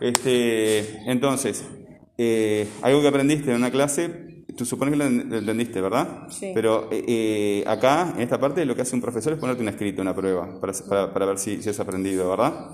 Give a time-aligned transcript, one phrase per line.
[0.00, 1.64] Este, entonces,
[2.18, 6.26] eh, algo que aprendiste en una clase, tú supones que lo en- lo entendiste, ¿verdad?
[6.30, 6.52] Sí.
[6.54, 9.68] Pero eh, eh, acá, en esta parte, lo que hace un profesor es ponerte un
[9.68, 12.70] escrito, una prueba, para, para- para ver si, si has aprendido, ¿verdad?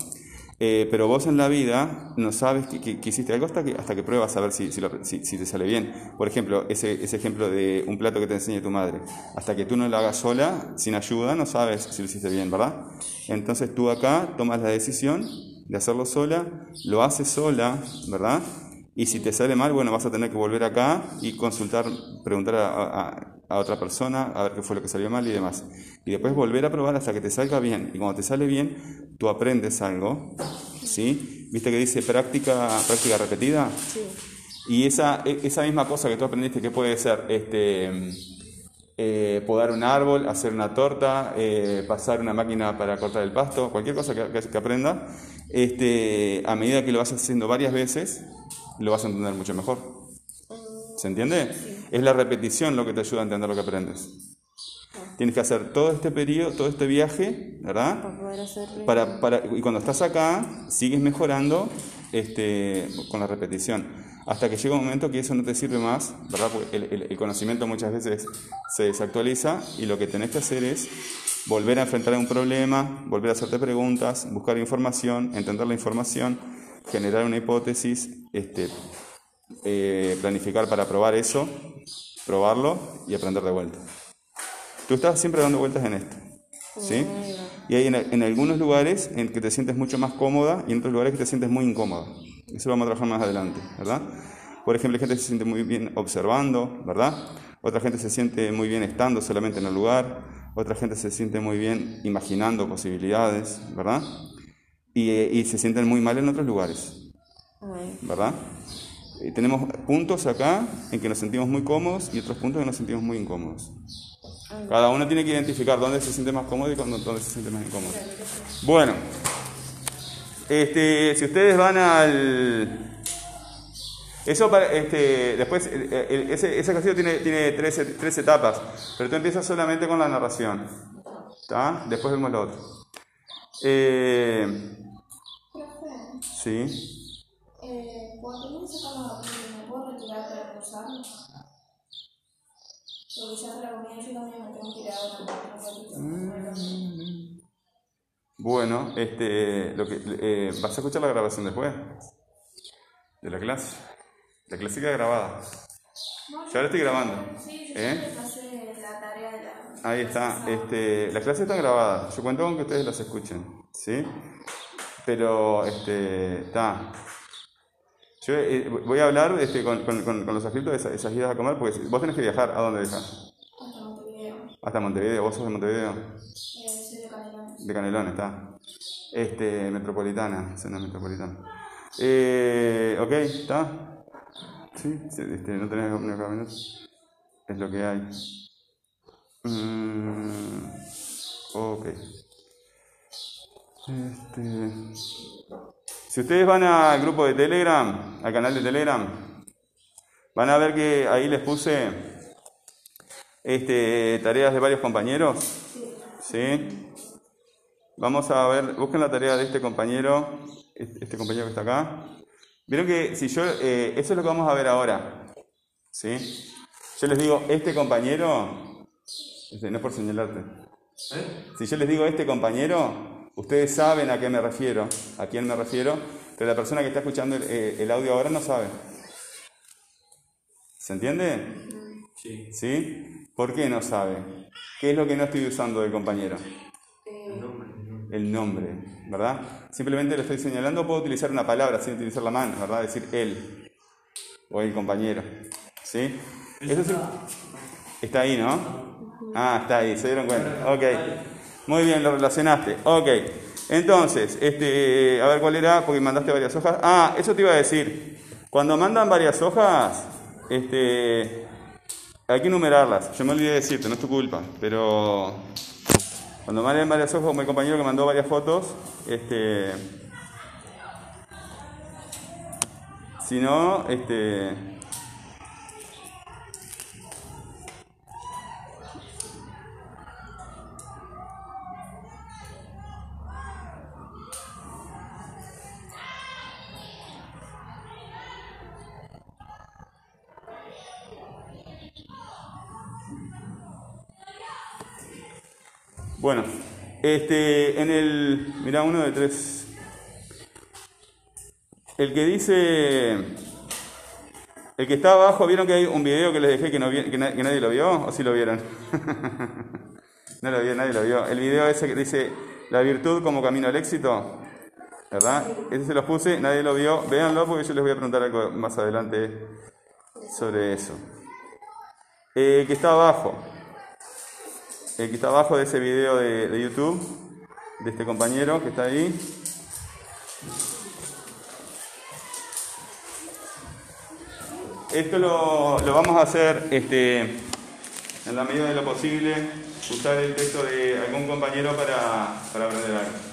[0.59, 3.73] Eh, pero vos en la vida no sabes que, que- que hiciste algo hasta que,
[3.73, 5.93] hasta que pruebas a ver si, si, lo- si- si te sale bien.
[6.17, 8.99] Por ejemplo, ese, ese ejemplo de un plato que te enseñe tu madre.
[9.35, 12.49] Hasta que tú no lo hagas sola, sin ayuda, no sabes si lo hiciste bien,
[12.49, 12.87] ¿verdad?
[13.27, 15.29] Entonces tú acá tomas la decisión
[15.67, 16.45] de hacerlo sola,
[16.85, 17.77] lo haces sola,
[18.09, 18.41] ¿verdad?
[18.95, 21.85] Y si te sale mal, bueno, vas a tener que volver acá y consultar,
[22.23, 25.31] preguntar a, a- a otra persona a ver qué fue lo que salió mal y
[25.31, 25.63] demás.
[26.05, 27.91] Y después volver a probar hasta que te salga bien.
[27.93, 30.35] Y cuando te sale bien, tú aprendes algo,
[30.83, 31.47] ¿sí?
[31.53, 33.69] ¿Viste que dice práctica, práctica repetida?
[33.93, 34.01] Sí.
[34.67, 38.09] Y esa, e- esa misma cosa que tú aprendiste, que puede ser este,
[38.97, 43.69] eh, podar un árbol, hacer una torta, eh, pasar una máquina para cortar el pasto,
[43.71, 45.07] cualquier cosa que, que, que aprenda,
[45.49, 48.23] este, a medida que lo vas haciendo varias veces,
[48.79, 49.77] lo vas a entender mucho mejor.
[50.97, 51.51] ¿Se entiende?
[51.91, 54.09] Es la repetición lo que te ayuda a entender lo que aprendes.
[55.17, 58.01] Tienes que hacer todo este periodo, todo este viaje, ¿verdad?
[58.01, 58.85] Para poder hacer.
[58.85, 61.69] Para, para, y cuando estás acá, sigues mejorando
[62.11, 63.87] este, con la repetición.
[64.27, 66.49] Hasta que llega un momento que eso no te sirve más, ¿verdad?
[66.51, 68.25] Porque el, el- el conocimiento muchas veces
[68.75, 70.89] se desactualiza y lo que tenés que hacer es
[71.47, 76.37] volver a enfrentar un problema, volver a hacerte preguntas, buscar información, entender la información,
[76.91, 78.67] generar una hipótesis, este,
[79.63, 81.47] eh, planificar para probar eso,
[82.25, 83.79] probarlo y aprender de vuelta.
[84.87, 86.15] Tú estás siempre dando vueltas en esto.
[86.79, 87.05] ¿Sí?
[87.69, 90.79] Y hay en, en algunos lugares en que te sientes mucho más cómoda y en
[90.79, 92.05] otros lugares que te sientes muy incómoda.
[92.53, 94.01] Eso vamos a trabajar más adelante, ¿verdad?
[94.65, 97.13] Por ejemplo, hay gente que se siente muy bien observando, ¿verdad?
[97.61, 100.23] Otra gente se siente muy bien estando solamente en el lugar.
[100.55, 104.01] Otra gente se siente muy bien imaginando posibilidades, ¿verdad?
[104.93, 107.11] Y, y se sienten muy mal en otros lugares,
[108.01, 108.33] ¿verdad?
[109.21, 112.67] Eh, tenemos puntos acá en que nos sentimos muy cómodos y otros puntos en que
[112.67, 113.71] nos sentimos muy incómodos.
[114.69, 117.65] Cada uno tiene que identificar dónde se siente más cómodo y dónde se siente más
[117.65, 117.93] incómodo.
[118.63, 118.93] Bueno,
[120.49, 122.93] este, si ustedes van al...
[124.25, 128.59] Eso para, este, después, el- el- ese, ese ejercicio tiene, tiene tres, tres etapas,
[128.97, 130.67] pero tú empiezas solamente con la narración.
[131.41, 131.85] ¿Está?
[131.87, 132.57] Después vemos lo otro.
[133.63, 134.75] Eh,
[136.21, 137.23] sí.
[137.63, 140.85] Eh, cuando uno saca la comida, ¿me puedo retirar para almorzar?
[143.15, 145.19] Porque ya la comida yo también me tengo que ir ahora.
[145.19, 147.36] no puedo ir.
[148.37, 151.73] Bueno, este, lo que, eh, ¿vas a escuchar la grabación después?
[153.21, 153.75] De la clase.
[154.47, 155.41] La clase queda grabada.
[156.29, 157.39] Yo ahora estoy grabando.
[157.39, 157.99] Sí, ¿Eh?
[159.83, 160.43] Ahí está.
[160.47, 162.15] Este, las clases están grabadas.
[162.15, 163.45] Yo cuento con que ustedes las escuchen.
[163.71, 164.03] ¿Sí?
[165.05, 166.91] Pero, este, está.
[168.25, 171.31] Yo eh, voy a hablar este, con, con, con, los afiliados de esa- esas idas
[171.31, 172.51] a comer, porque vos tenés que viajar.
[172.51, 173.33] ¿A dónde viajas?
[173.59, 174.57] Hasta Montevideo.
[174.61, 175.23] Hasta Montevideo.
[175.23, 175.93] ¿Vos sos de Montevideo?
[176.33, 176.86] Soy
[177.67, 178.11] de Canelones.
[178.11, 178.57] Está.
[179.13, 181.37] Este, metropolitana, zona metropolitana.
[181.99, 184.05] Eh, ok, está.
[184.75, 186.89] Sí, este, no tenés ni acá minutos.
[187.47, 188.01] Es lo que hay.
[189.43, 190.65] Mm,
[191.53, 191.87] ok.
[193.87, 194.71] Este,
[196.09, 199.07] si ustedes van al grupo de Telegram, al canal de Telegram,
[200.35, 201.89] van a ver que ahí les puse
[203.43, 205.37] este, tareas de varios compañeros.
[206.21, 206.86] ¿Sí?
[207.99, 210.39] Vamos a ver, busquen la tarea de este compañero,
[210.75, 212.05] este este compañero que está acá.
[212.67, 215.33] Vieron que si yo, eh, eso es lo que vamos a ver ahora.
[215.89, 216.15] ¿Sí?
[217.01, 218.87] Yo les digo, este compañero,
[219.51, 220.43] este, no es por señalarte.
[221.57, 224.87] Si yo les digo este compañero, ustedes saben a qué me refiero,
[225.17, 225.97] a quién me refiero,
[226.37, 228.67] pero la persona que está escuchando el, eh, el audio ahora no sabe.
[230.77, 231.65] ¿Se entiende?
[232.15, 232.53] Sí.
[232.53, 233.27] ¿Sí?
[233.35, 234.49] ¿Por qué no sabe?
[234.79, 236.37] ¿Qué es lo que no estoy usando del compañero?
[237.05, 237.76] El nombre.
[238.11, 238.97] El nombre.
[239.09, 239.39] ¿verdad?
[239.71, 242.81] Simplemente lo estoy señalando, puedo utilizar una palabra sin utilizar la mano, ¿verdad?
[242.81, 243.71] Decir él
[244.49, 245.23] o el compañero,
[245.83, 246.19] ¿sí?
[246.59, 246.83] Eso
[248.01, 248.59] está ahí, ¿no?
[249.33, 250.71] Ah, está ahí, se dieron cuenta.
[250.71, 250.83] Ok,
[251.67, 252.77] muy bien, lo relacionaste.
[252.83, 253.07] Ok,
[253.69, 256.77] entonces, este, a ver cuál era, porque mandaste varias hojas.
[256.81, 258.17] Ah, eso te iba a decir.
[258.49, 260.05] Cuando mandan varias hojas,
[260.49, 261.45] este,
[262.27, 263.17] hay que numerarlas.
[263.17, 265.35] Yo me olvidé de decirte, no es tu culpa, pero
[266.47, 268.67] cuando manden varias como el compañero que mandó varias fotos,
[269.05, 269.73] este.
[273.27, 274.76] Si no, este.
[296.27, 296.43] Bueno,
[297.03, 299.65] este, en el, mira, uno de tres.
[301.97, 303.13] El que dice,
[304.75, 307.09] el que está abajo, ¿vieron que hay un video que les dejé que, no, que,
[307.09, 308.07] que nadie lo vio?
[308.07, 308.59] ¿O sí lo vieron?
[310.41, 311.25] no lo vio, nadie lo vio.
[311.27, 312.29] El video ese que dice,
[312.71, 314.41] la virtud como camino al éxito,
[315.09, 315.45] ¿verdad?
[315.71, 317.07] Ese se los puse, nadie lo vio.
[317.07, 319.47] Véanlo porque yo les voy a preguntar algo más adelante
[320.37, 320.91] sobre eso.
[322.35, 323.33] Eh, el que está abajo,
[324.97, 326.99] el que está abajo de ese video de, de YouTube,
[327.79, 329.13] de este compañero que está ahí.
[334.91, 339.35] Esto lo, lo vamos a hacer este, en la medida de lo posible,
[339.91, 343.26] usar el texto de algún compañero para, para aprender algo.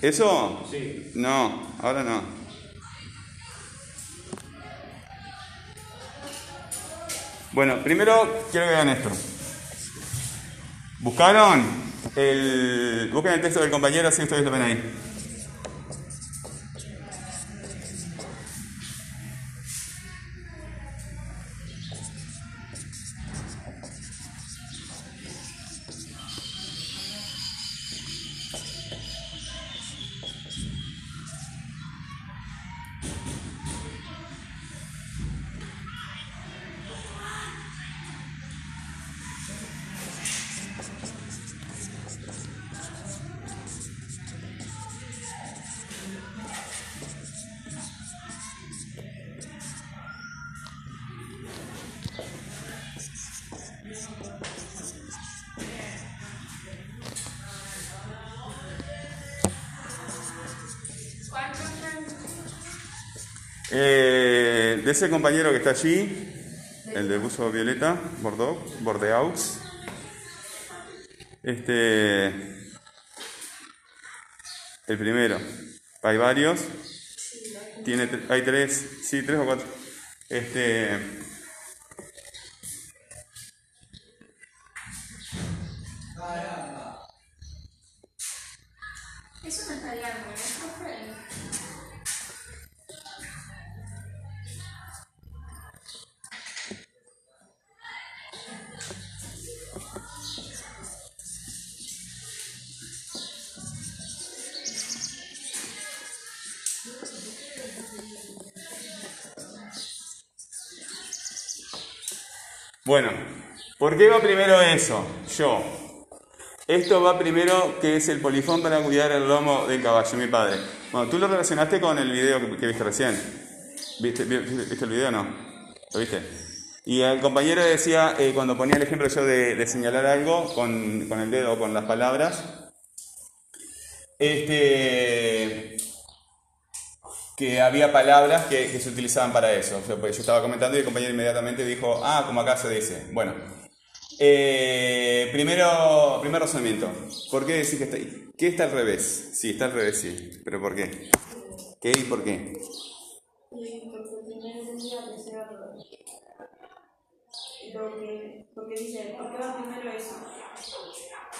[0.00, 0.66] ¿Eso?
[0.70, 1.10] Sí.
[1.14, 2.22] No, ahora no.
[7.52, 9.10] Bueno, primero quiero que vean esto.
[11.00, 11.88] ¿Buscaron?
[12.14, 14.94] El, busquen el texto del compañero si ustedes lo ven ahí.
[64.88, 66.32] De ese compañero que está allí,
[66.94, 69.60] el de buzo violeta, Bordeaux, Bordeaux.
[71.42, 72.28] Este.
[74.86, 75.38] El primero.
[76.02, 76.60] Hay varios.
[77.84, 79.66] Tiene, hay tres, sí, tres o cuatro.
[80.30, 80.98] Este.
[112.88, 113.10] Bueno,
[113.76, 115.04] ¿por qué va primero eso?
[115.36, 115.62] Yo.
[116.66, 120.56] Esto va primero, que es el polifón para cuidar el lomo del caballo, mi padre.
[120.90, 123.14] Bueno, tú lo relacionaste con el video que, viste recién.
[124.00, 125.26] ¿Viste, vi- ¿Viste el video o no?
[125.92, 126.22] ¿Lo viste?
[126.86, 131.06] Y el compañero decía, eh, cuando ponía el ejemplo yo de, de señalar algo con,
[131.10, 132.42] con el dedo o con las palabras,
[134.18, 135.17] este,
[137.38, 139.78] que había palabras que, que se utilizaban para eso.
[139.78, 142.68] O sea, pues yo estaba comentando y el compañero inmediatamente dijo, ah, como acá se
[142.70, 143.06] dice.
[143.12, 143.34] Bueno,
[144.18, 146.90] eh, primero, primer razonamiento.
[147.30, 147.98] ¿Por qué decís que está?
[148.36, 149.30] ¿Qué está al revés?
[149.34, 150.30] Sí, está al revés, sí.
[150.44, 151.10] ¿Pero por qué?
[151.80, 152.54] ¿Qué y por qué?
[153.50, 153.82] Porque
[154.26, 155.36] primero tendría que ser
[157.74, 160.16] lo que, lo que dice, ¿por qué va primero eso?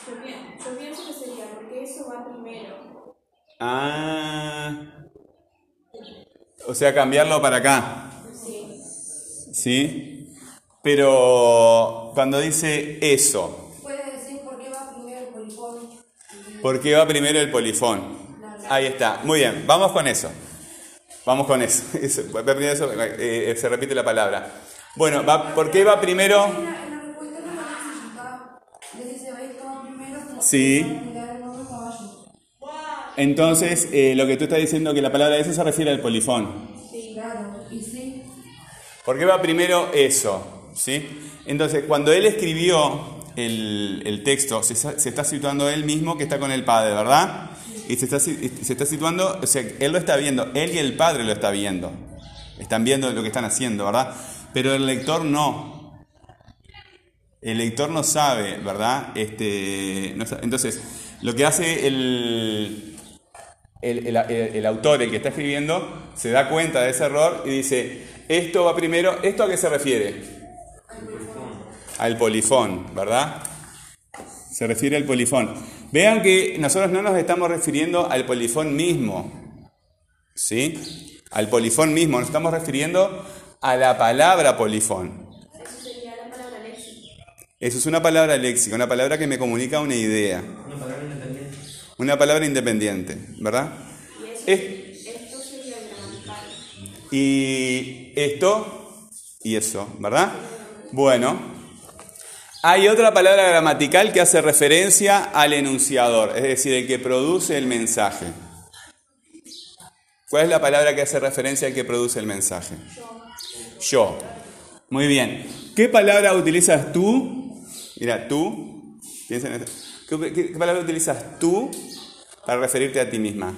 [0.07, 3.17] Yo, pi- yo pienso que sería porque eso va primero.
[3.61, 5.08] Ah.
[6.67, 8.11] O sea, cambiarlo para acá.
[8.35, 9.51] Sí.
[9.53, 10.35] ¿Sí?
[10.83, 15.91] Pero cuando dice eso, Puede decir por qué va primero el polifón.
[16.63, 18.19] ¿por qué va primero el polifón?
[18.69, 19.21] Ahí está.
[19.25, 20.31] Muy bien, vamos con eso.
[21.25, 21.83] Vamos con eso.
[21.95, 24.51] Eh, se repite la palabra.
[24.97, 26.47] Bueno, va, ¿por qué va primero?
[30.51, 31.18] En
[33.19, 36.69] Entonces, eh, lo que tú estás diciendo que la palabra eso se refiere al polifón.
[36.91, 37.65] Sí, claro.
[37.71, 38.23] Y sí.
[39.05, 40.71] ¿Por qué va primero eso?
[40.75, 41.05] ¿Sí?
[41.45, 46.23] Entonces, cuando él escribió el, el texto, se, está- se está situando él mismo que
[46.25, 47.51] está con el Padre, ¿verdad?
[47.89, 50.95] Y se está, se está situando, o sea, él lo está viendo, él y el
[50.95, 51.91] Padre lo está viendo.
[52.59, 54.15] Están viendo lo que están haciendo, ¿verdad?
[54.53, 55.99] Pero el lector no.
[57.41, 59.17] El lector no sabe, ¿verdad?
[59.17, 60.81] Este, no entonces,
[61.23, 62.97] lo que hace el,
[63.81, 68.65] el, autor, el que está escribiendo, se da cuenta de ese error y dice, esto
[68.65, 70.23] va primero, ¿esto a qué se refiere?
[71.99, 73.43] Al polifón, ¿verdad?
[74.53, 75.55] Se refiere al polifón.
[75.93, 79.33] Vean que nosotros no nos estamos refiriendo al polifón mismo.
[80.35, 81.21] ¿Sí?
[81.31, 82.19] Al polifón mismo.
[82.19, 83.25] Nos estamos refiriendo
[83.61, 85.29] a la palabra polifón.
[85.55, 86.59] Eso la palabra.
[87.61, 90.43] Eso es una palabra léxica, una palabra que me comunica una idea.
[90.67, 91.18] Una palabra.
[91.99, 93.73] Una palabra independiente, ¿verdad?
[94.21, 96.47] Y eso, Es- esto sería gramatical.
[97.11, 99.01] Y esto
[99.43, 100.33] y eso, ¿verdad?
[100.93, 101.39] Bueno,
[102.63, 107.67] hay otra palabra gramatical que hace referencia al enunciador, es decir, el que produce el
[107.67, 108.27] mensaje.
[110.31, 112.75] ¿Cuál es la palabra que hace referencia al que produce el mensaje?
[113.81, 114.19] Yo.
[114.91, 115.47] Muy bien.
[115.75, 117.65] ¿Qué palabra utilizas tú?
[117.99, 118.99] Mira, tú.
[119.27, 119.73] Piensa en esto.
[120.09, 121.71] ¿Qué, qué- qué palabra utilizas tú
[122.47, 123.55] para referirte a ti misma?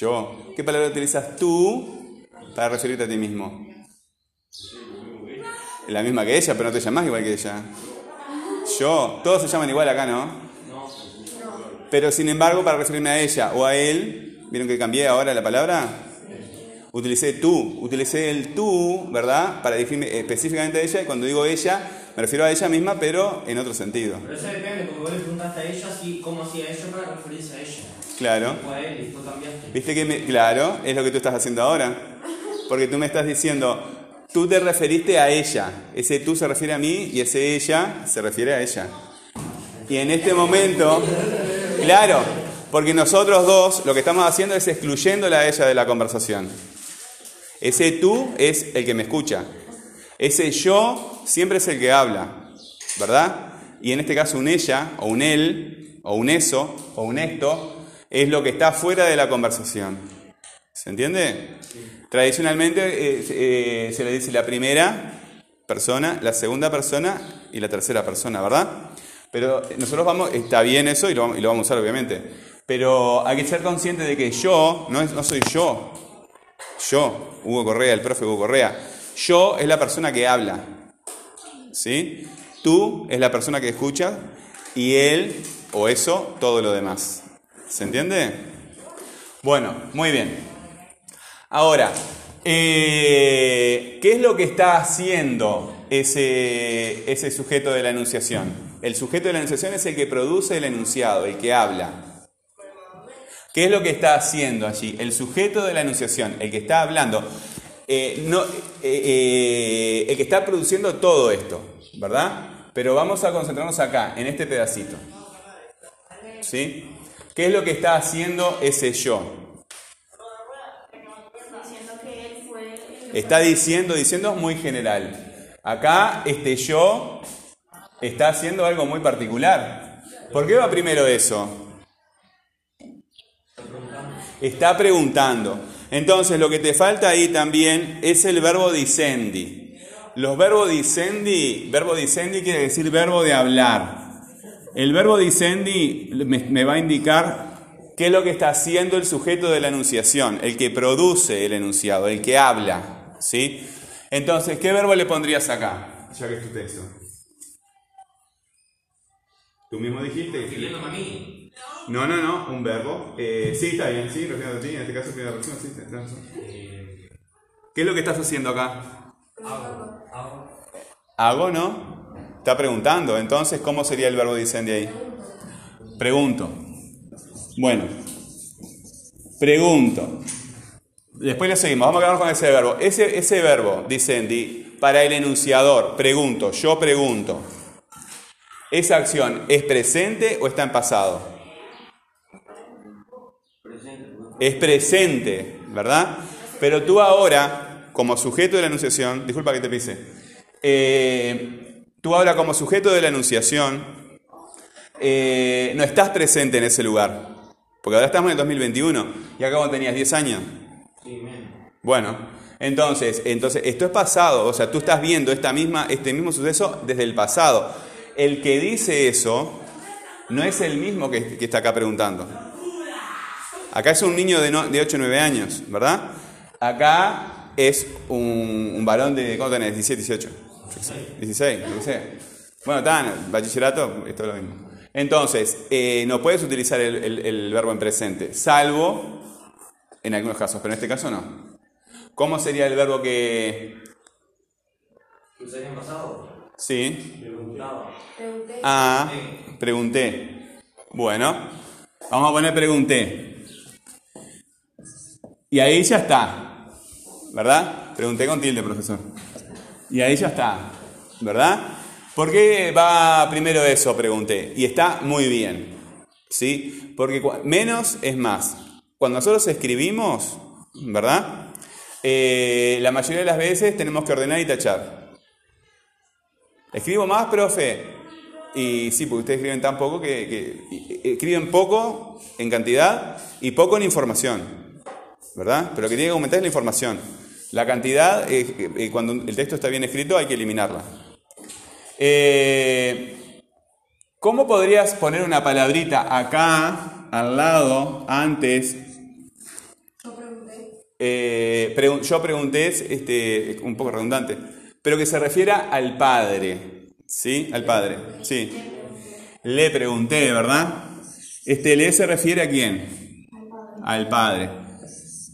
[0.00, 0.52] Yo.
[0.56, 3.66] ¿Qué palabra utilizas tú para referirte a ti mismo?
[5.88, 7.62] La misma que ella, pero no te llamas igual que ella.
[8.78, 9.20] Yo.
[9.24, 10.48] Todos se llaman igual acá, ¿no?
[11.90, 15.42] Pero sin embargo, para referirme a ella o a él, ¿vieron que cambié ahora la
[15.42, 15.88] palabra?
[16.92, 19.62] Utilicé tú, utilicé el tú, ¿verdad?
[19.62, 23.44] Para definirme específicamente a ella, y cuando digo ella, me refiero a ella misma, pero
[23.46, 24.18] en otro sentido.
[24.20, 27.54] Pero eso depende, porque vos le preguntaste a ella si, cómo hacía ella para referirse
[27.54, 27.82] a ella.
[28.18, 28.56] Claro.
[28.66, 29.70] O a él, y tú cambiaste.
[29.72, 31.96] ¿Viste que me, claro, es lo que tú estás haciendo ahora?
[32.68, 33.80] Porque tú me estás diciendo,
[34.32, 38.20] tú te referiste a ella, ese tú se refiere a mí y ese ella se
[38.20, 38.88] refiere a ella.
[39.88, 41.00] Y en este momento,
[41.80, 42.18] claro,
[42.72, 46.48] porque nosotros dos lo que estamos haciendo es excluyéndola a ella de la conversación.
[47.60, 49.44] Ese tú es el que me escucha.
[50.18, 52.50] Ese yo siempre es el que habla,
[52.98, 53.52] ¿verdad?
[53.80, 57.86] Y en este caso un ella, o un él, o un eso, o un esto,
[58.10, 59.98] es lo que está fuera de la conversación.
[60.72, 61.58] ¿Se entiende?
[62.10, 65.20] Tradicionalmente eh, eh, se le dice la primera
[65.66, 67.20] persona, la segunda persona
[67.52, 68.68] y la tercera persona, ¿verdad?
[69.30, 72.22] Pero nosotros vamos, está bien eso y lo, vamos- a usar obviamente,
[72.64, 75.92] pero hay que ser consciente de que yo no, no soy yo,
[76.90, 78.74] yo, Hugo Correa, el profe Hugo Correa,
[79.18, 80.60] yo es la persona que habla,
[81.72, 82.26] ¿sí?
[82.62, 84.18] Tú es la persona que escucha
[84.74, 87.24] y él o eso, todo lo demás.
[87.68, 88.32] ¿Se entiende?
[89.42, 90.36] Bueno, muy bien.
[91.50, 91.92] Ahora,
[92.44, 98.52] eh, ¿qué es lo que está haciendo ese, ese sujeto de la enunciación?
[98.82, 102.18] El sujeto de la enunciación es el que produce el enunciado, el que habla.
[103.52, 104.96] ¿Qué es lo que está haciendo allí?
[105.00, 107.28] El sujeto de la enunciación, el que está hablando,
[107.90, 108.46] eh, no, eh,
[108.82, 111.58] eh, el que está produciendo todo esto,
[111.94, 112.70] ¿verdad?
[112.74, 114.94] Pero vamos a concentrarnos acá, en este pedacito.
[116.42, 116.94] ¿Sí?
[117.34, 119.22] ¿Qué es lo que está haciendo ese yo?
[123.14, 125.56] Está diciendo, diciendo muy general.
[125.62, 127.22] Acá este yo
[128.02, 130.02] está haciendo algo muy particular.
[130.30, 131.48] ¿Por qué va primero eso?
[134.42, 135.58] Está preguntando.
[135.90, 139.78] Entonces lo que te falta ahí también es el verbo dicendi.
[140.16, 144.08] Los verbos dicendi, verbo dicendi quiere decir verbo de hablar.
[144.74, 149.50] El verbo dicendi me, va a indicar qué es lo que está haciendo el sujeto
[149.50, 153.14] de la enunciación, el que produce el enunciado, el que habla.
[153.20, 153.66] ¿sí?
[154.10, 156.08] Entonces, ¿qué verbo le pondrías acá?
[156.18, 156.97] Ya que es tu texto.
[159.70, 160.42] Tú mismo dijiste.
[160.42, 161.52] Refiriéndome a mí.
[161.88, 163.14] No, no, no, un verbo.
[163.18, 165.90] Eh, sí, está bien, sí, refiriéndote a ti, en este caso primera persona, sí, tenés
[165.90, 166.18] razón.
[166.36, 167.08] Eh,
[167.74, 169.14] ¿Qué es lo que estás haciendo acá?
[169.44, 170.50] hago, hago.
[171.16, 172.14] Hago, ¿no?
[172.38, 174.90] Está preguntando, entonces, ¿cómo sería el verbo dicendi ahí?
[175.98, 176.48] Pregunto.
[177.56, 177.84] Bueno,
[179.40, 180.20] pregunto.
[181.14, 182.76] Después le seguimos, vamos a quedarnos con ese verbo.
[182.78, 187.42] Ese, ese verbo, dicendi, para el enunciador, pregunto, yo pregunto.
[188.70, 191.26] ¿Esa acción es presente o está en pasado?
[194.38, 196.18] Es presente, ¿verdad?
[196.60, 199.98] Pero tú ahora, como sujeto de la enunciación, disculpa que te pise,
[200.62, 203.84] eh, tú ahora como sujeto de la enunciación,
[205.00, 207.36] eh, no estás presente en ese lugar,
[207.82, 209.06] porque ahora estamos en el 2021
[209.38, 210.40] y acá cuando tenías 10 años.
[211.82, 212.18] Bueno,
[212.58, 216.82] entonces, entonces esto es pasado, o sea, tú estás viendo esta misma, este mismo suceso
[216.86, 217.87] desde el pasado.
[218.18, 219.60] El que dice eso
[220.28, 222.28] no es el mismo que, está acá preguntando.
[223.72, 226.10] Acá es un niño de, no- de 8 o 9 años, ¿verdad?
[226.58, 229.72] Acá es un, un varón de, ¿cuánto tenés?
[229.74, 230.28] 17, 18.
[231.20, 232.02] 16, no sé.
[232.66, 234.68] Bueno, está, en el bachillerato, esto es lo mismo.
[234.92, 239.22] Entonces, eh, no puedes utilizar el, el- el verbo en presente, salvo
[240.02, 241.56] en algunos casos, pero en este caso no.
[242.16, 243.76] ¿Cómo sería el verbo que...
[245.38, 246.37] ¿Usaría en pasado?
[246.58, 247.20] Sí.
[248.16, 248.60] Pregunté.
[248.64, 249.10] Ah,
[249.60, 250.58] pregunté.
[250.90, 251.48] Bueno,
[252.10, 253.44] vamos a poner pregunté.
[255.50, 256.68] Y ahí ya está.
[257.32, 257.94] ¿Verdad?
[257.94, 258.98] Pregunté con tilde, profesor.
[259.88, 260.72] Y ahí ya está.
[261.20, 261.60] ¿Verdad?
[262.16, 263.96] ¿Por qué va primero eso?
[263.96, 264.52] Pregunté.
[264.56, 265.78] Y está muy bien.
[266.28, 266.92] ¿Sí?
[266.96, 268.56] Porque menos es más.
[268.98, 270.36] Cuando nosotros escribimos,
[270.74, 271.52] ¿verdad?
[272.02, 275.07] Eh, la mayoría de las veces tenemos que ordenar y tachar.
[276.72, 277.82] Escribo más, profe.
[278.54, 283.82] Y sí, porque ustedes escriben tan poco que, escriben poco en cantidad y poco en
[283.84, 284.42] información.
[285.36, 285.70] ¿Verdad?
[285.74, 286.98] Pero lo que tiene que aumentar es la información.
[287.52, 290.82] La cantidad, eh, cuando el texto está bien escrito, hay que eliminarla.
[291.98, 293.42] Eh,
[294.18, 298.76] ¿Cómo podrías poner una palabrita acá, al lado, antes?
[300.04, 300.70] Yo pregunté.
[300.98, 304.36] Eh, pregun- yo pregunté, es, este, un poco redundante,
[304.88, 306.56] pero que se refiera al padre,
[307.06, 307.50] ¿sí?
[307.52, 308.50] Al padre, sí.
[309.42, 310.82] Le pregunté, ¿verdad?
[311.44, 313.26] Este le se refiere a quién?
[313.84, 314.48] Al padre.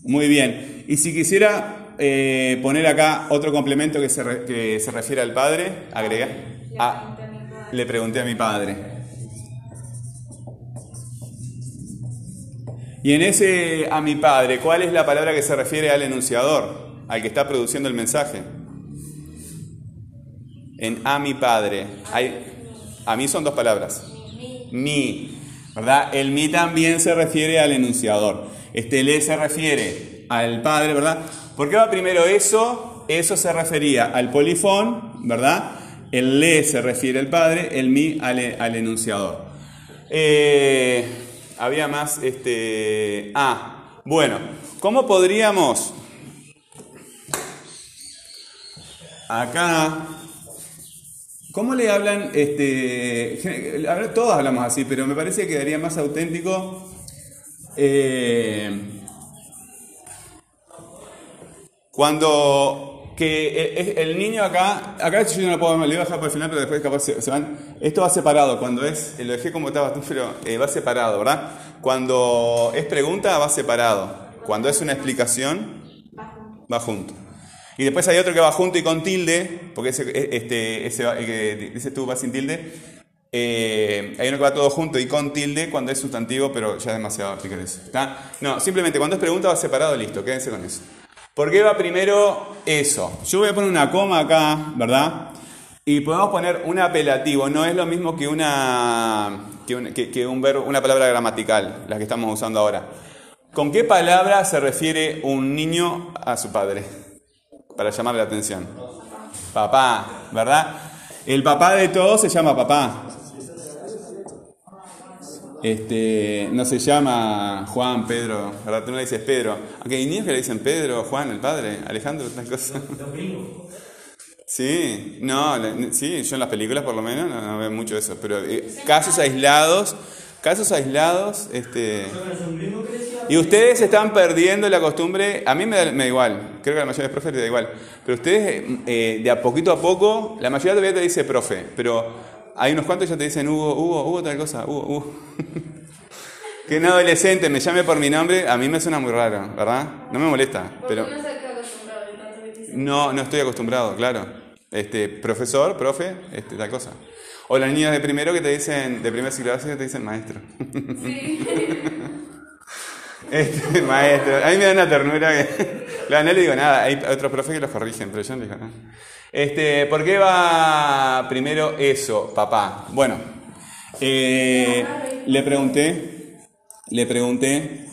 [0.03, 0.85] Muy bien.
[0.89, 5.33] Y si quisiera eh, poner acá otro complemento que se, re- que se refiere al
[5.33, 6.27] padre, agrega.
[6.77, 7.17] Ah,
[7.71, 8.75] le pregunté a mi padre.
[13.05, 17.05] Y en ese a mi padre, ¿cuál es la palabra que se refiere al enunciador,
[17.07, 18.43] al que está produciendo el mensaje?
[20.85, 21.87] En a mi padre.
[23.07, 24.05] A mí son dos palabras.
[24.71, 25.39] Mi.
[25.75, 26.15] ¿Verdad?
[26.15, 28.49] El mi también se refiere al enunciador.
[28.75, 31.21] Este le se refiere al padre, ¿verdad?
[31.57, 33.07] ¿Por qué va primero eso?
[33.09, 35.73] Eso se refería al polifón, ¿verdad?
[36.13, 39.47] El le se refiere al padre, el mi al, al enunciador.
[40.11, 41.09] Eh,
[41.59, 43.33] había más, este...
[43.35, 44.39] Ah, bueno,
[44.81, 45.95] ¿cómo podríamos...
[49.29, 50.09] Acá...
[51.55, 52.33] ¿Cómo le hablan?
[52.35, 53.39] Este,
[54.13, 56.83] todos hablamos así, pero me parece que quedaría más auténtico.
[57.77, 58.73] eh,
[61.93, 66.19] cuando que el, el niño acá, acá yo no lo puedo, le voy a dejar
[66.19, 67.57] por el final, pero después capaz se, van.
[67.81, 71.53] Esto va separado, cuando es, lo dejé como estaba pero eh, va separado, ¿verdad?
[71.81, 74.25] Cuando es pregunta va separado.
[74.45, 75.85] Cuando es una explicación
[76.71, 77.15] va junto.
[77.77, 81.27] Y después hay otro que va junto y con tilde, porque ese, este, ese el
[81.27, 82.73] que dices tú va sin tilde.
[83.33, 86.93] Eh, hay uno que va todo junto y con tilde cuando es sustantivo, pero ya
[86.93, 87.81] es demasiado eso.
[87.85, 88.31] ¿está?
[88.41, 90.83] No, simplemente cuando es pregunta va separado, listo, quédense con eso.
[91.35, 93.21] ¿Por qué va primero eso?
[93.27, 95.31] Yo voy a poner una coma acá, ¿verdad?
[95.85, 100.27] Y podemos poner un apelativo, no es lo mismo que una, que un, que- que
[100.29, 102.89] un verbo, una palabra gramatical, la que estamos usando ahora.
[103.53, 106.85] ¿Con qué palabra se refiere un niño a su padre?
[107.77, 108.67] Para llamarle la atención.
[109.53, 110.77] Papá, ¿verdad?
[111.27, 113.05] El papá de todos se llama papá.
[115.63, 118.85] Este, no se llama Juan, Pedro, ¿verdad?
[118.85, 119.57] Tú no le dices Pedro.
[119.81, 122.83] Aunque hay niños que le dicen Pedro, Juan, el padre, Alejandro, tal cosa.
[124.47, 125.57] Sí, no,
[125.91, 128.73] sí, yo en las películas por lo menos no, no veo mucho eso, pero eh,
[128.87, 129.97] casos aislados,
[130.45, 132.05] casos aislados, este...
[133.31, 136.83] Y ustedes están perdiendo la costumbre, a mí me da, me da igual, creo que
[136.83, 137.71] a la mayoría de los profes les da igual,
[138.05, 142.13] pero ustedes eh, de a poquito a poco, la mayoría todavía te dice profe, pero
[142.57, 145.15] hay unos cuantos que ya te dicen Hugo, Hugo, Hugo tal cosa, Hugo, Hugo.
[146.69, 149.89] que un adolescente me llame por mi nombre, a mí me suena muy raro, ¿verdad?
[150.13, 151.07] No me molesta, pero...
[152.75, 154.44] no no estoy acostumbrado, claro.
[154.75, 156.91] Este, profesor, profe, este, tal cosa.
[157.47, 160.41] O las niñas de primero que te dicen, de primer ciclo básico te dicen maestro.
[163.31, 164.45] Este, maestro.
[164.45, 165.87] A mí me da una ternura que.
[166.09, 166.83] No le digo nada.
[166.85, 168.71] Hay otros profes que los corrigen, pero yo no digo nada.
[169.33, 172.87] Este, ¿por qué va primero eso, papá?
[172.91, 173.17] Bueno,
[174.01, 174.85] eh,
[175.27, 176.37] le pregunté,
[176.91, 177.87] le pregunté,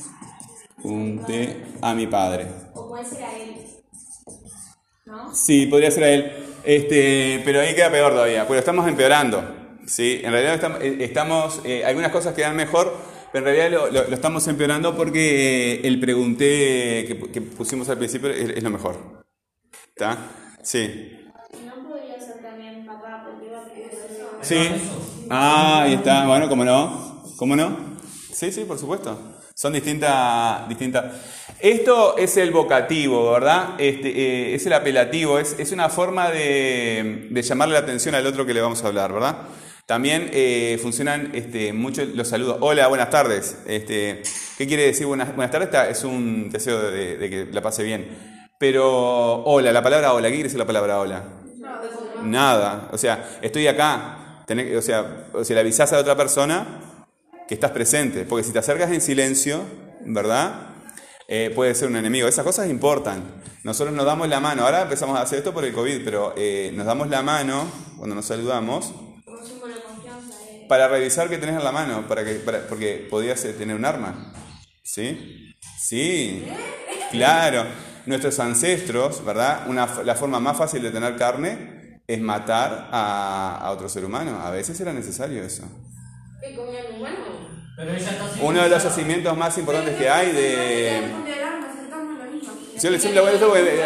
[0.76, 2.48] pregunté a mi padre.
[2.74, 3.56] O puede ser a él.
[5.06, 5.34] ¿No?
[5.34, 6.51] Sí, podría ser a él.
[6.64, 9.44] Este, pero ahí queda peor todavía, lo estamos empeorando.
[9.86, 10.22] ¿sí?
[10.24, 12.96] En realidad estamos, eh, estamos, eh, algunas cosas quedan mejor,
[13.32, 17.42] pero en realidad lo, lo- lo estamos empeorando porque eh, el pregunté que, pu- que
[17.42, 19.24] pusimos al principio es, es lo mejor.
[19.88, 20.18] ¿Está?
[20.64, 21.18] Sí.
[21.66, 24.40] No podría ser también papá, porque va primero eso.
[24.42, 24.70] Sí.
[25.30, 26.28] Ah, ahí está.
[26.28, 27.24] Bueno, ¿cómo no?
[27.38, 27.76] ¿Cómo no?
[28.32, 29.18] Sí, sí, por supuesto.
[29.62, 30.68] Son distintas.
[30.68, 31.06] distintas.
[31.60, 33.76] Esto es el vocativo, ¿verdad?
[33.78, 38.26] Este, eh, es el apelativo, es, es una forma de, de llamarle la atención al
[38.26, 39.38] otro que le vamos a hablar, ¿verdad?
[39.86, 42.58] También eh, funcionan este, mucho los saludos.
[42.62, 43.60] Hola, buenas tardes.
[43.68, 44.24] Este,
[44.58, 45.70] ¿Qué quiere decir buenas, buenas tardes?
[45.96, 48.08] Es un deseo de, de que la pase bien.
[48.58, 51.24] Pero hola, la palabra hola, ¿qué quiere decir la palabra hola?
[52.24, 52.90] Nada.
[52.92, 54.44] O sea, estoy acá.
[54.48, 56.81] Tenés- o sea, o sea, le avisás a la otra persona
[57.52, 58.24] que estás presente.
[58.24, 59.66] Porque si te acercas en silencio,
[60.06, 60.70] ¿verdad?
[61.28, 62.26] Eh, puede ser un enemigo.
[62.30, 63.42] Esas cosas importan.
[63.66, 64.64] Nosotros nos damos la mano.
[64.64, 68.16] Ahora empezamos a hacer esto por el COVID, pero eh, nos damos la mano cuando
[68.16, 68.94] nos saludamos
[70.70, 73.84] para revisar qué tenés en la mano, para que, para- porque podías eh, tener un
[73.84, 74.32] arma.
[74.82, 75.54] ¿Sí?
[75.78, 76.48] Sí,
[77.12, 77.66] claro.
[78.06, 79.66] Nuestros ancestros, ¿verdad?
[79.68, 84.40] Una, la forma más fácil de tener carne es matar a otro ser humano.
[84.42, 85.64] A veces era necesario eso.
[86.42, 87.18] ¿Qué comían humano?
[87.76, 91.02] Pero ella está haciendo- Uno de los yacimientos más importantes que hay de...
[92.82, 92.98] Yo le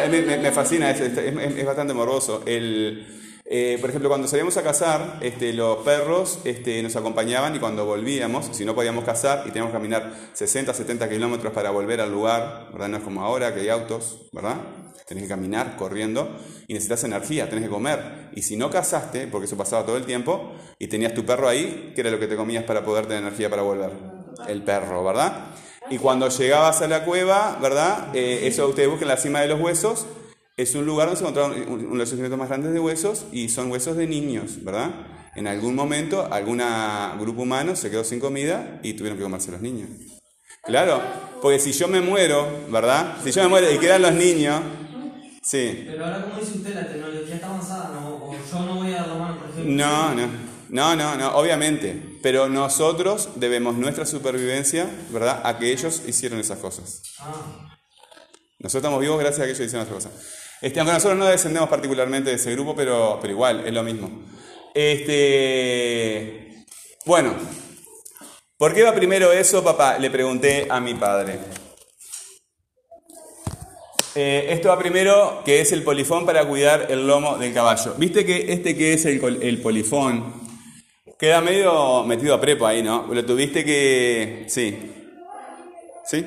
[0.09, 2.43] me, me- me fascina, es, es- es- es bastante morboso.
[2.45, 3.05] El,
[3.45, 7.85] eh, por ejemplo, cuando salíamos a cazar, este, los perros este, nos acompañaban y cuando
[7.85, 12.11] volvíamos, si no podíamos cazar y teníamos que caminar 60, 70 kilómetros para volver al
[12.11, 12.87] lugar, ¿verdad?
[12.87, 14.55] No es como ahora que hay autos, ¿verdad?
[15.07, 16.35] Tenés que caminar corriendo
[16.67, 18.29] y necesitas energía, tenés que comer.
[18.33, 21.91] Y si no cazaste, porque eso pasaba todo el tiempo, y tenías tu perro ahí,
[21.93, 23.91] ¿qué era lo que te comías para poder tener energía para volver?
[24.47, 25.47] El perro, ¿verdad?
[25.89, 28.07] Y cuando llegabas a la cueva, ¿verdad?
[28.15, 30.07] Eh, eso ustedes busquen la cima de los huesos.
[30.57, 33.25] Es un lugar donde se encontraron un- uno de los yacimientos más grandes de huesos
[33.31, 34.89] y son huesos de niños, ¿verdad?
[35.35, 36.61] En algún momento, algún
[37.19, 39.89] grupo humano se quedó sin comida y tuvieron que comerse los niños.
[40.63, 40.99] Claro,
[41.41, 43.17] porque si yo me muero, ¿verdad?
[43.23, 44.61] Si yo me muero y quedan los niños,
[45.45, 45.85] sí.
[45.87, 48.15] Pero ahora, como dice usted, la tecnología está avanzada, ¿no?
[48.15, 49.73] O yo no voy a mano, por ejemplo.
[49.73, 50.27] No, no,
[50.69, 52.17] no, no, no, obviamente.
[52.21, 55.41] Pero nosotros debemos nuestra supervivencia, ¿verdad?
[55.43, 57.03] A que ellos hicieron esas cosas.
[57.19, 57.77] Ah,
[58.59, 60.11] Nosotros estamos vivos gracias a que ellos hicieron esas cosas.
[60.61, 64.09] Este, aunque nosotros no descendemos particularmente de ese grupo, pero, pero igual, es lo mismo.
[64.73, 66.65] Este,
[67.05, 67.35] bueno,
[68.57, 69.99] ¿por qué va primero eso, papá?
[69.99, 71.39] Le pregunté a mi padre.
[74.17, 77.95] Eh, esto va primero, que es el polifón para cuidar el lomo del caballo.
[77.97, 80.33] ¿Viste que este que es el, polifón?
[81.19, 83.07] Queda medio metido a prepo ahí, ¿no?
[83.13, 84.45] Lo tuviste que...
[84.47, 84.77] Sí.
[86.05, 86.23] ¿Sí?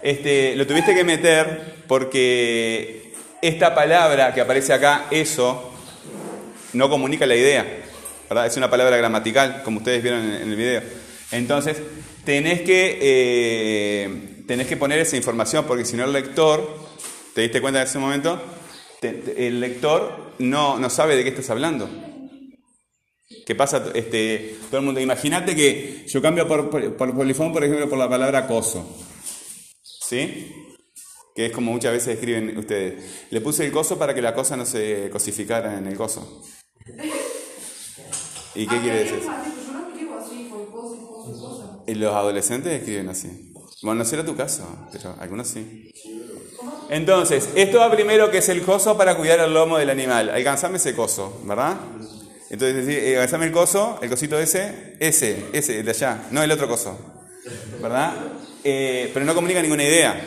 [0.00, 5.72] Este, lo tuviste que meter porque esta palabra que aparece acá, eso,
[6.72, 7.66] no comunica la idea.
[8.28, 8.46] ¿verdad?
[8.46, 10.82] Es una palabra gramatical, como ustedes vieron en, en el video.
[11.32, 11.78] Entonces,
[12.24, 16.91] tenés que, eh, tenés que poner esa información porque si no el lector,
[17.34, 18.40] ¿te diste cuenta en ese momento?
[19.00, 21.88] Te- te- el lector no, no sabe de qué estás hablando.
[23.46, 23.82] ¿Qué pasa?
[23.94, 27.98] Este, todo el mundo, imagínate que yo cambio por, por, por polifón, por ejemplo, por
[27.98, 28.86] la palabra coso.
[29.82, 30.52] ¿Sí?
[31.34, 33.26] Que es como muchas veces escriben ustedes.
[33.30, 36.42] Le puse el coso para que la cosa no se cosificara en el coso.
[38.54, 39.20] ¿Y qué quiere decir?
[39.22, 41.70] Yo no escribo así, con cosas, cosas, cosas.
[41.86, 43.52] Y los adolescentes escriben así.
[43.82, 45.90] Bueno, no será tu caso, pero algunos sí.
[46.88, 50.30] Entonces, esto va primero que es el coso para cuidar el lomo del animal.
[50.30, 51.76] Alcanzame ese coso, ¿verdad?
[52.50, 56.68] Entonces, eh, alcanzame el coso, el cosito ese, ese, ese, de allá, no el otro
[56.68, 56.98] coso.
[57.80, 58.12] ¿Verdad?
[58.62, 60.20] Eh, pero no comunica ninguna idea.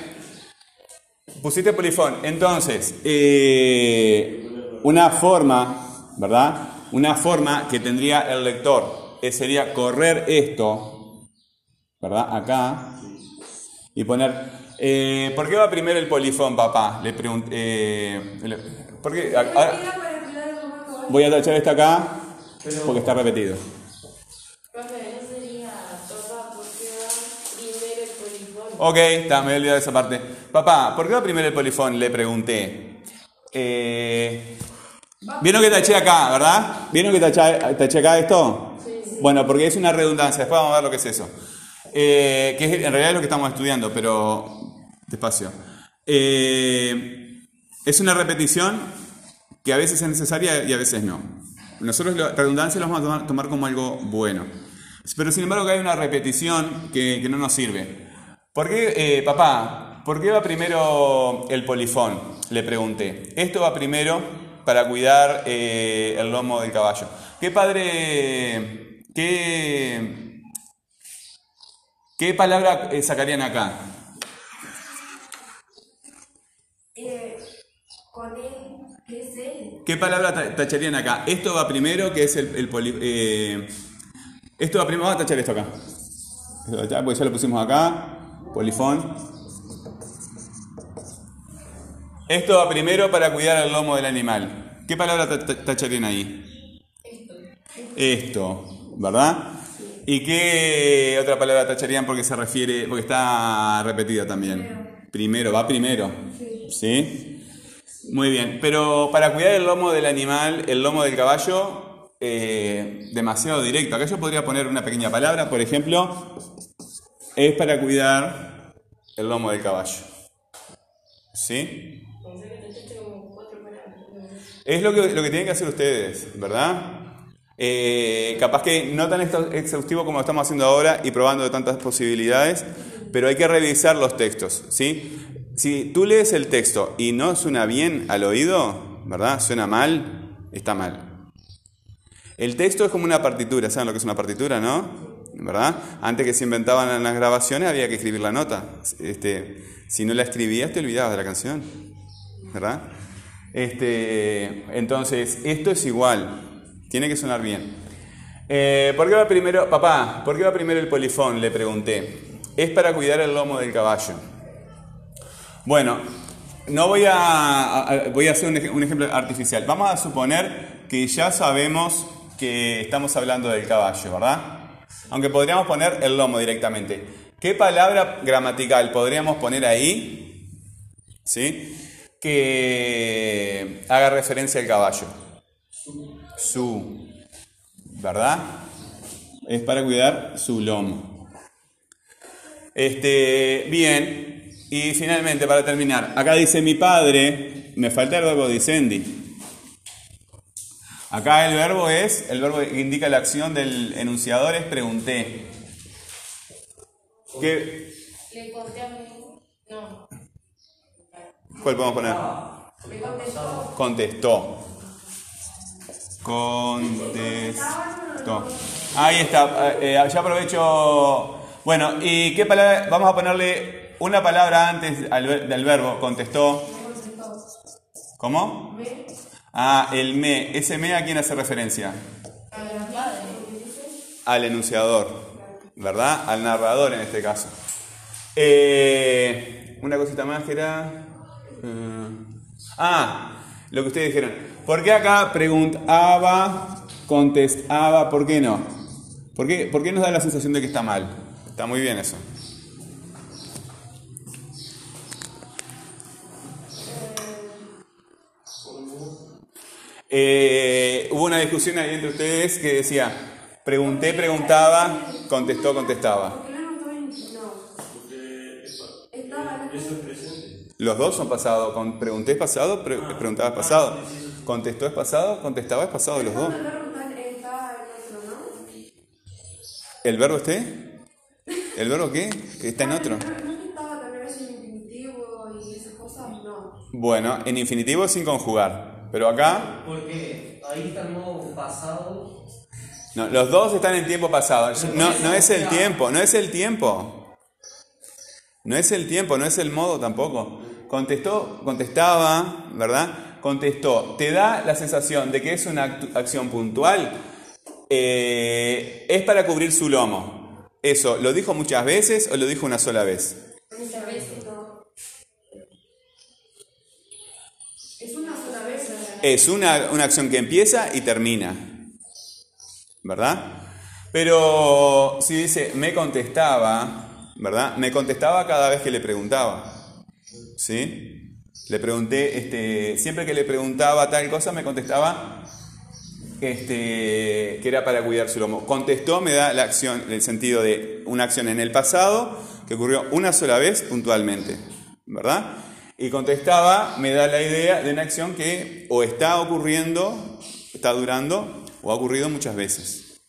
[1.42, 2.18] Pusiste polifón.
[2.24, 6.70] Entonces, eh, una forma, ¿verdad?
[6.92, 11.28] Una forma que tendría el lector eh, sería correr esto,
[12.02, 12.36] ¿verdad?
[12.36, 13.00] Acá.
[13.94, 14.65] Y poner.
[14.78, 17.00] Eh, ¿Por qué va primero el polifón, papá?
[17.04, 17.50] Le pregunté.
[17.54, 18.58] Eh, le-
[19.02, 19.36] ¿Por qué?
[19.36, 19.72] A-
[21.10, 22.08] voy a tachar esto acá
[22.86, 23.56] porque está repetido.
[28.78, 30.20] Ok, está, me he olvidado de esa parte.
[30.52, 31.98] Papá, ¿por qué va primero el polifón?
[31.98, 32.98] Le pregunté.
[33.54, 34.58] Eh,
[35.42, 36.88] ¿Vieron que taché acá, verdad?
[36.92, 38.74] ¿Vieron que taché, taché acá esto?
[39.22, 40.40] Bueno, porque es una redundancia.
[40.44, 41.30] Después vamos a ver lo que es eso.
[41.94, 44.65] Eh, que es, en realidad es lo que estamos estudiando, pero
[45.08, 45.52] despacio.
[46.06, 47.48] Eh,
[47.86, 48.80] es una repetición
[49.64, 51.22] que a veces es necesaria y a veces no.
[51.80, 54.46] Nosotros la redundancia lo vamos a tomar, como algo bueno.
[55.18, 58.08] Pero sin embargo hay una repetición que, que no nos sirve.
[58.54, 62.40] ¿Por qué, eh, papá, por qué va primero el polifón?
[62.50, 63.34] Le pregunté.
[63.36, 64.22] Esto va primero
[64.66, 67.08] para cuidar eh, el lomo del caballo.
[67.40, 70.42] ¿Qué padre, qué,
[72.18, 73.74] qué palabra sacarían acá?
[76.96, 77.38] Eh,
[78.12, 79.75] con él, ¿qué es él?
[79.86, 81.24] ¿Qué palabra ta- tacharían acá?
[81.28, 83.68] Esto va primero, que es el, el poli- eh,
[84.58, 85.66] esto va primero, vamos a tachar esto acá.
[86.66, 88.18] Esto ya, porque ya lo pusimos acá,
[88.54, 89.16] polifón.
[92.28, 94.82] Esto va primero para cuidar el lomo del animal.
[94.88, 96.82] ¿Qué palabra ta- ta- tacharían ahí?
[97.96, 99.52] Esto, ¿verdad?
[100.08, 105.08] ¿Y qué otra palabra tacharían porque se refiere, porque está repetida también?
[105.12, 106.12] Primero, va primero.
[106.72, 107.35] ¿Sí?
[108.12, 113.62] Muy bien, pero para cuidar el lomo del animal, el lomo del caballo, eh, demasiado
[113.62, 113.96] directo.
[113.96, 116.38] Acá yo podría poner una pequeña palabra, por ejemplo,
[117.36, 118.74] es para cuidar
[119.18, 119.98] el lomo del caballo.
[121.34, 122.04] ¿Sí?
[124.66, 127.06] Es lo que, lo que tienen que hacer ustedes, ¿verdad?
[127.58, 129.22] Eh, capaz que no tan
[129.54, 132.66] exhaustivo como lo estamos haciendo ahora y probando de tantas posibilidades,
[133.12, 135.35] pero hay que revisar los textos, ¿sí?
[135.56, 139.40] Si tú lees el texto y no suena bien al oído, ¿verdad?
[139.40, 141.32] Suena mal, está mal.
[142.38, 145.24] El texto es como una partitura, ¿saben lo que es una partitura, no?
[145.34, 145.76] ¿Verdad?
[146.02, 148.66] Antes que se inventaban las grabaciones había que escribir la nota.
[149.00, 151.64] Este, si no la escribías te olvidabas de la canción,
[152.54, 152.84] ¿verdad?
[153.54, 157.78] Este, entonces, esto es igual, tiene que sonar bien.
[158.50, 161.40] Eh, ¿Por qué va primero, papá, por qué va primero el polifón?
[161.40, 162.40] Le pregunté.
[162.58, 164.35] Es para cuidar el lomo del caballo.
[165.66, 166.00] Bueno,
[166.68, 169.66] no voy a, a- voy a hacer un, un ejemplo artificial.
[169.66, 172.06] Vamos a suponer que ya sabemos
[172.38, 174.70] que estamos hablando del caballo, ¿verdad?
[175.10, 177.06] Aunque podríamos poner el lomo directamente.
[177.40, 180.50] ¿Qué palabra gramatical podríamos poner ahí?
[181.24, 181.78] ¿Sí?
[182.22, 185.08] Que haga referencia al caballo.
[186.38, 187.08] Su.
[188.02, 188.40] ¿Verdad?
[189.48, 191.30] Es para cuidar su lomo.
[192.74, 194.35] Este, bien.
[194.70, 199.26] Y finalmente, para terminar, acá dice mi padre, me falta el verbo dicendi.
[201.12, 205.46] Acá el verbo es, el verbo que indica la acción del enunciador es pregunté.
[207.40, 207.94] ¿Qué,
[208.34, 209.00] Le conté a mi.
[209.70, 210.10] No.
[211.64, 212.16] ¿Cuál podemos poner?
[212.90, 213.74] Le contestó.
[213.78, 214.68] Contestó.
[216.24, 217.64] Contestó.
[218.96, 219.76] Ahí está.
[219.80, 221.40] eh, ya aprovecho.
[221.64, 222.88] Bueno, ¿y qué palabra?
[222.90, 226.00] Vamos a ponerle una palabra antes del verbo.
[226.00, 226.64] Contestó.
[228.18, 228.78] ¿Cómo?
[229.54, 230.58] Ah, el me.
[230.58, 231.94] ¿Ese me a quién hace referencia?
[234.26, 235.36] Al enunciador.
[235.76, 236.24] ¿Verdad?
[236.28, 237.48] Al narrador en este caso.
[238.36, 241.06] Eh, una cosita más que era.
[241.64, 242.08] eh,
[242.78, 243.32] ah,
[243.72, 244.32] lo que ustedes dijeron.
[244.66, 248.10] ¿Por qué acá preguntaba, contestaba?
[248.10, 248.60] ¿Por qué no?
[249.36, 251.10] ¿Por qué, ¿Por qué nos da la sensación de que está mal?
[251.48, 252.16] Está muy bien eso.
[260.18, 263.12] Eh, hubo una discusión ahí entre ustedes que decía,
[263.66, 264.98] pregunté, preguntaba,
[265.28, 266.42] contestó, contestaba.
[270.78, 271.74] Los dos son pasado.
[272.00, 273.98] Pregunté es pasado, pre- preguntaba es pasado.
[274.46, 276.54] Contestó es pasado, contestaba es pasado los dos.
[276.54, 278.90] El verbo está- está en otro, ¿no?
[280.06, 281.00] ¿El verbo esté?
[281.76, 282.30] ¿El verbo qué?
[282.64, 283.18] Está en otro.
[286.94, 288.95] Bueno, en infinitivo sin conjugar.
[289.16, 292.46] Pero acá, Porque ahí está el modo pasado.
[293.16, 294.74] no, los dos están en tiempo pasado.
[294.94, 297.38] No, no es el tiempo, no es el tiempo.
[298.66, 300.60] No es el tiempo, no es el modo tampoco.
[300.90, 303.40] Contestó, contestaba, ¿verdad?
[303.40, 304.16] Contestó.
[304.18, 307.14] ¿Te da la sensación de que es una acción puntual?
[307.90, 310.68] Eh, es para cubrir su lomo.
[310.82, 313.55] Eso, ¿lo dijo muchas veces o lo dijo una sola vez?
[319.26, 321.56] Es una, una acción que empieza y termina.
[323.02, 323.54] ¿Verdad?
[324.12, 327.76] Pero si dice, me contestaba, ¿verdad?
[327.78, 329.98] Me contestaba cada vez que le preguntaba.
[330.58, 331.40] ¿Sí?
[331.70, 335.44] Le pregunté, este, siempre que le preguntaba tal cosa, me contestaba
[336.40, 338.68] este, que era para cuidar su lomo.
[338.68, 343.06] Contestó me da la acción, el sentido de una acción en el pasado que ocurrió
[343.10, 344.56] una sola vez puntualmente,
[345.08, 345.66] ¿verdad?
[345.98, 350.40] Y contestaba me da la idea de una acción que o está ocurriendo,
[350.74, 353.22] está durando, o ha ocurrido muchas veces.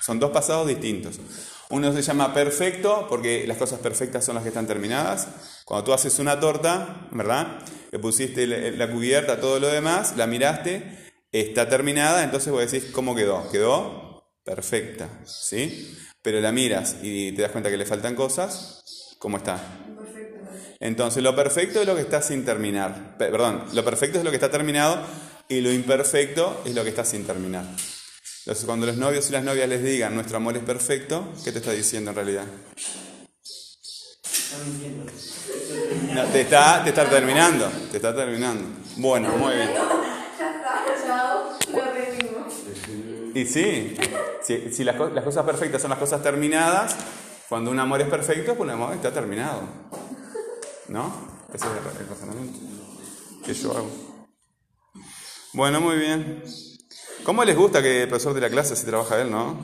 [0.00, 1.20] Son dos pasados distintos.
[1.68, 5.28] Uno se llama perfecto, porque las cosas perfectas son las que están terminadas.
[5.64, 7.60] Cuando tú haces una torta, ¿verdad?
[7.92, 13.14] Le pusiste la- cubierta, todo lo demás, la miraste, está terminada, entonces vos decís, ¿cómo
[13.14, 13.48] quedó?
[13.52, 15.96] Quedó perfecta, ¿sí?
[16.22, 18.82] Pero la miras y te das cuenta que le faltan cosas,
[19.18, 19.60] ¿cómo está?
[20.80, 23.16] Entonces, lo perfecto es lo que está sin terminar.
[23.18, 24.98] Pe- Perdón, lo perfecto es lo que está terminado
[25.48, 27.64] y lo imperfecto es lo que está sin terminar.
[28.40, 31.58] Entonces, cuando los novios y las novias les digan nuestro amor es perfecto, ¿qué te
[31.58, 32.44] está diciendo en realidad?
[36.14, 38.64] No, te está, te está terminando, te está terminando.
[38.96, 39.70] Bueno, muy bien.
[40.38, 41.58] Ya está, chao.
[41.74, 42.54] Lo aprendimos.
[43.34, 43.94] Y sí,
[44.42, 46.96] si, si las, las cosas perfectas son las cosas terminadas,
[47.48, 49.60] cuando un amor es perfecto, pues el amor está terminado.
[50.90, 51.12] ¿No?
[51.54, 52.58] Ese es el razonamiento
[53.44, 53.88] que yo hago.
[55.52, 56.42] Bueno, muy bien.
[57.22, 59.56] ¿Cómo les gusta que el profesor de la clase se trabaja él, no?